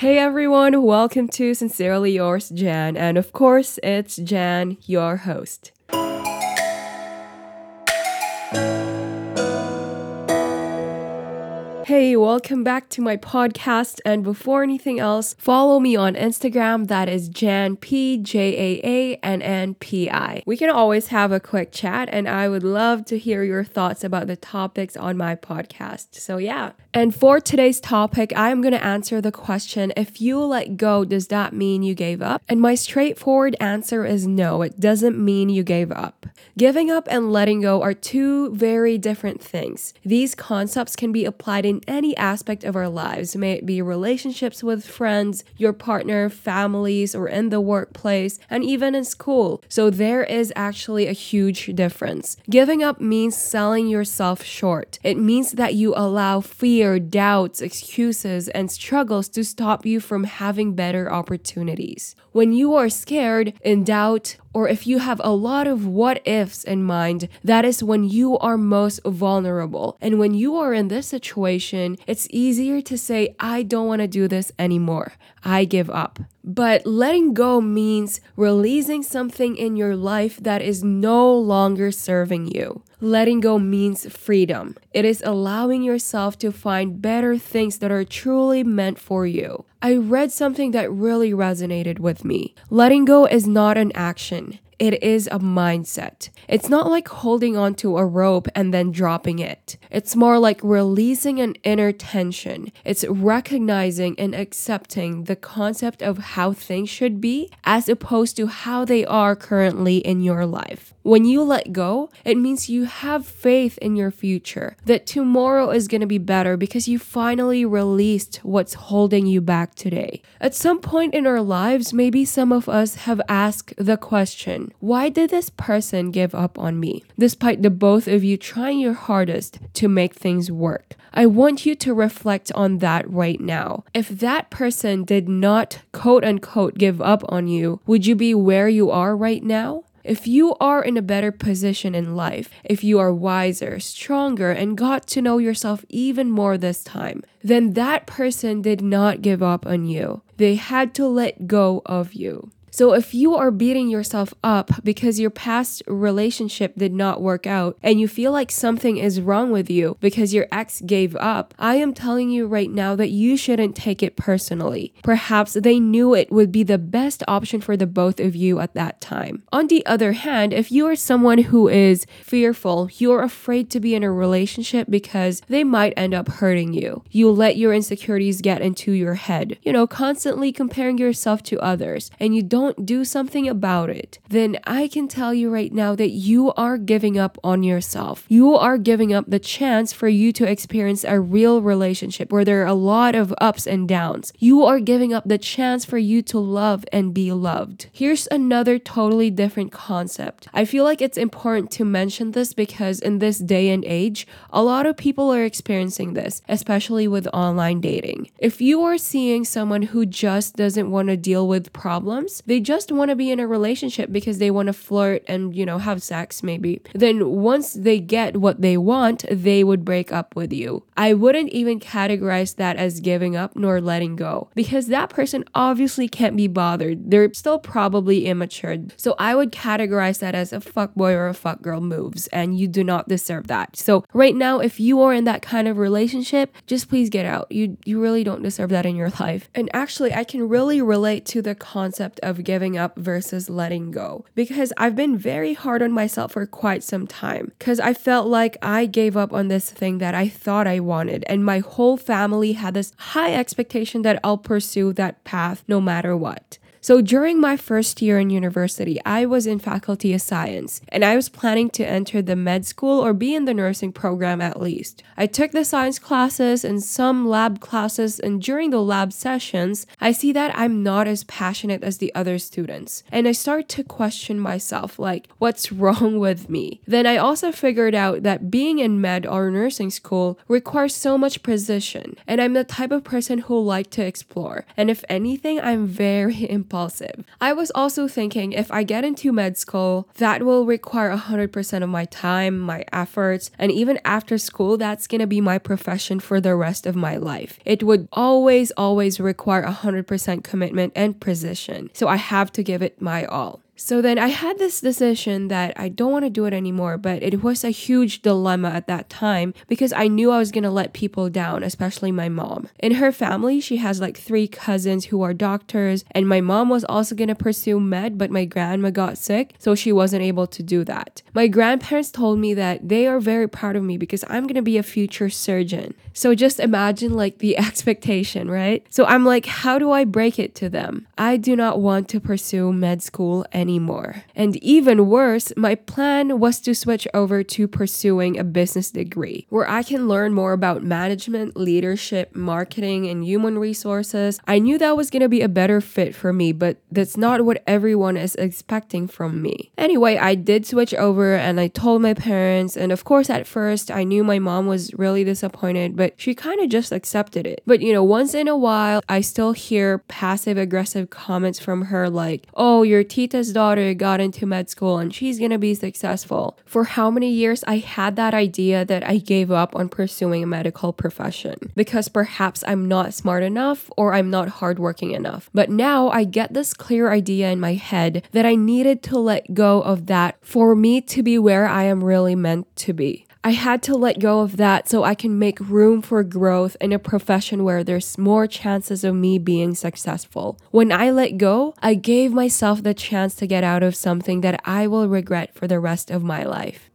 [0.00, 2.98] Hey everyone, welcome to Sincerely Yours, Jan.
[2.98, 5.72] And of course, it's Jan, your host.
[11.98, 14.00] Hey, welcome back to my podcast.
[14.04, 16.88] And before anything else, follow me on Instagram.
[16.88, 20.42] That is Jan P J A A N N P I.
[20.44, 24.04] We can always have a quick chat, and I would love to hear your thoughts
[24.04, 26.08] about the topics on my podcast.
[26.16, 26.72] So, yeah.
[26.92, 31.02] And for today's topic, I am going to answer the question if you let go,
[31.06, 32.42] does that mean you gave up?
[32.46, 36.26] And my straightforward answer is no, it doesn't mean you gave up.
[36.58, 39.94] Giving up and letting go are two very different things.
[40.04, 43.80] These concepts can be applied in in any aspect of our lives, may it be
[43.82, 49.62] relationships with friends, your partner, families, or in the workplace, and even in school.
[49.68, 52.36] So there is actually a huge difference.
[52.48, 54.98] Giving up means selling yourself short.
[55.02, 60.74] It means that you allow fear, doubts, excuses, and struggles to stop you from having
[60.74, 62.14] better opportunities.
[62.32, 66.64] When you are scared, in doubt, or if you have a lot of what ifs
[66.64, 69.98] in mind, that is when you are most vulnerable.
[70.00, 74.08] And when you are in this situation, it's easier to say, I don't want to
[74.08, 75.12] do this anymore.
[75.44, 76.20] I give up.
[76.42, 82.82] But letting go means releasing something in your life that is no longer serving you.
[83.00, 84.74] Letting go means freedom.
[84.94, 89.66] It is allowing yourself to find better things that are truly meant for you.
[89.82, 92.54] I read something that really resonated with me.
[92.70, 96.28] Letting go is not an action, it is a mindset.
[96.48, 99.78] It's not like holding onto a rope and then dropping it.
[99.90, 102.72] It's more like releasing an inner tension.
[102.84, 108.84] It's recognizing and accepting the concept of how things should be as opposed to how
[108.84, 110.92] they are currently in your life.
[111.02, 115.86] When you let go, it means you have faith in your future, that tomorrow is
[115.86, 120.20] going to be better because you finally released what's holding you back today.
[120.40, 125.08] At some point in our lives, maybe some of us have asked the question, why
[125.08, 127.04] did this person give up on me?
[127.18, 130.94] Despite the both of you trying your hardest to make things work.
[131.12, 133.84] I want you to reflect on that right now.
[133.94, 138.68] If that person did not quote unquote give up on you, would you be where
[138.68, 139.84] you are right now?
[140.06, 144.78] If you are in a better position in life, if you are wiser, stronger, and
[144.78, 149.66] got to know yourself even more this time, then that person did not give up
[149.66, 150.22] on you.
[150.36, 152.52] They had to let go of you.
[152.76, 157.78] So if you are beating yourself up because your past relationship did not work out
[157.82, 161.76] and you feel like something is wrong with you because your ex gave up, I
[161.76, 164.92] am telling you right now that you shouldn't take it personally.
[165.02, 168.74] Perhaps they knew it would be the best option for the both of you at
[168.74, 169.42] that time.
[169.54, 173.94] On the other hand, if you are someone who is fearful, you're afraid to be
[173.94, 177.04] in a relationship because they might end up hurting you.
[177.10, 182.10] You let your insecurities get into your head, you know, constantly comparing yourself to others,
[182.20, 185.94] and you don't don't do something about it, then I can tell you right now
[185.94, 188.24] that you are giving up on yourself.
[188.28, 192.62] You are giving up the chance for you to experience a real relationship where there
[192.62, 194.32] are a lot of ups and downs.
[194.38, 197.86] You are giving up the chance for you to love and be loved.
[197.92, 200.48] Here's another totally different concept.
[200.52, 204.62] I feel like it's important to mention this because in this day and age, a
[204.62, 208.30] lot of people are experiencing this, especially with online dating.
[208.38, 212.90] If you are seeing someone who just doesn't want to deal with problems, they just
[212.92, 216.02] want to be in a relationship because they want to flirt and, you know, have
[216.02, 216.80] sex maybe.
[216.94, 220.84] Then once they get what they want, they would break up with you.
[220.96, 226.08] I wouldn't even categorize that as giving up nor letting go because that person obviously
[226.08, 227.10] can't be bothered.
[227.10, 228.76] They're still probably immature.
[228.96, 232.82] So I would categorize that as a fuckboy or a fuckgirl moves and you do
[232.82, 233.76] not deserve that.
[233.76, 237.50] So right now, if you are in that kind of relationship, just please get out.
[237.50, 239.48] You you really don't deserve that in your life.
[239.54, 243.90] And actually, I can really relate to the concept of of giving up versus letting
[243.90, 244.24] go.
[244.34, 247.52] Because I've been very hard on myself for quite some time.
[247.58, 251.24] Because I felt like I gave up on this thing that I thought I wanted,
[251.28, 256.16] and my whole family had this high expectation that I'll pursue that path no matter
[256.16, 256.58] what.
[256.80, 261.16] So during my first year in university, I was in faculty of science and I
[261.16, 265.02] was planning to enter the med school or be in the nursing program at least.
[265.16, 270.12] I took the science classes and some lab classes, and during the lab sessions, I
[270.12, 273.02] see that I'm not as passionate as the other students.
[273.10, 276.80] And I start to question myself like, what's wrong with me?
[276.86, 281.42] Then I also figured out that being in med or nursing school requires so much
[281.42, 284.66] precision, and I'm the type of person who like to explore.
[284.76, 286.75] And if anything, I'm very impulsive
[287.40, 291.88] I was also thinking if I get into med school, that will require 100% of
[291.88, 296.54] my time, my efforts, and even after school, that's gonna be my profession for the
[296.54, 297.58] rest of my life.
[297.64, 301.90] It would always, always require 100% commitment and precision.
[301.92, 303.60] So I have to give it my all.
[303.78, 307.22] So then I had this decision that I don't want to do it anymore, but
[307.22, 310.70] it was a huge dilemma at that time because I knew I was going to
[310.70, 312.68] let people down, especially my mom.
[312.78, 316.84] In her family, she has like three cousins who are doctors, and my mom was
[316.84, 320.62] also going to pursue med, but my grandma got sick, so she wasn't able to
[320.62, 321.22] do that.
[321.34, 324.62] My grandparents told me that they are very proud of me because I'm going to
[324.62, 325.94] be a future surgeon.
[326.14, 328.86] So just imagine like the expectation, right?
[328.88, 331.06] So I'm like, how do I break it to them?
[331.18, 334.22] I do not want to pursue med school and anymore.
[334.36, 339.68] And even worse, my plan was to switch over to pursuing a business degree where
[339.68, 344.38] I can learn more about management, leadership, marketing, and human resources.
[344.46, 347.44] I knew that was going to be a better fit for me, but that's not
[347.44, 349.72] what everyone is expecting from me.
[349.76, 353.90] Anyway, I did switch over and I told my parents, and of course, at first,
[353.90, 357.64] I knew my mom was really disappointed, but she kind of just accepted it.
[357.66, 362.08] But you know, once in a while, I still hear passive aggressive comments from her
[362.08, 366.58] like, oh, your tita's daughter got into med school and she's gonna be successful.
[366.66, 370.46] For how many years I had that idea that I gave up on pursuing a
[370.46, 375.48] medical profession because perhaps I'm not smart enough or I'm not hardworking enough.
[375.54, 379.54] But now I get this clear idea in my head that I needed to let
[379.54, 383.25] go of that for me to be where I am really meant to be.
[383.46, 386.92] I had to let go of that so I can make room for growth in
[386.92, 390.58] a profession where there's more chances of me being successful.
[390.72, 394.60] When I let go, I gave myself the chance to get out of something that
[394.64, 396.90] I will regret for the rest of my life.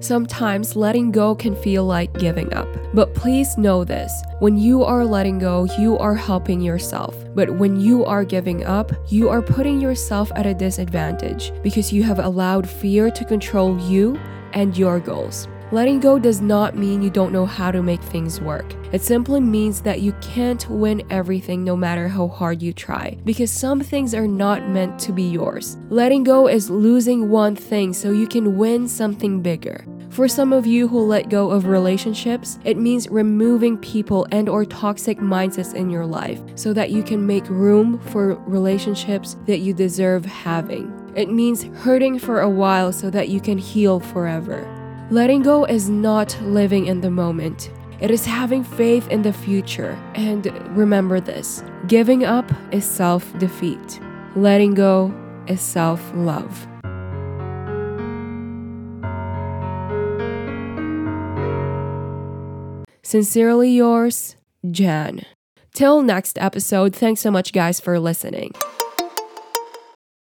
[0.00, 2.66] Sometimes letting go can feel like giving up.
[2.92, 7.14] But please know this when you are letting go, you are helping yourself.
[7.32, 12.02] But when you are giving up, you are putting yourself at a disadvantage because you
[12.02, 14.18] have allowed fear to control you
[14.52, 15.46] and your goals.
[15.72, 18.74] Letting go does not mean you don't know how to make things work.
[18.92, 23.50] It simply means that you can't win everything no matter how hard you try, because
[23.50, 25.78] some things are not meant to be yours.
[25.88, 29.86] Letting go is losing one thing so you can win something bigger.
[30.10, 34.66] For some of you who let go of relationships, it means removing people and or
[34.66, 39.72] toxic mindsets in your life so that you can make room for relationships that you
[39.72, 40.92] deserve having.
[41.16, 44.68] It means hurting for a while so that you can heal forever.
[45.12, 47.70] Letting go is not living in the moment.
[48.00, 49.92] It is having faith in the future.
[50.14, 54.00] And remember this giving up is self defeat,
[54.36, 55.12] letting go
[55.46, 56.66] is self love.
[63.02, 64.36] Sincerely yours,
[64.70, 65.26] Jan.
[65.74, 68.52] Till next episode, thanks so much, guys, for listening.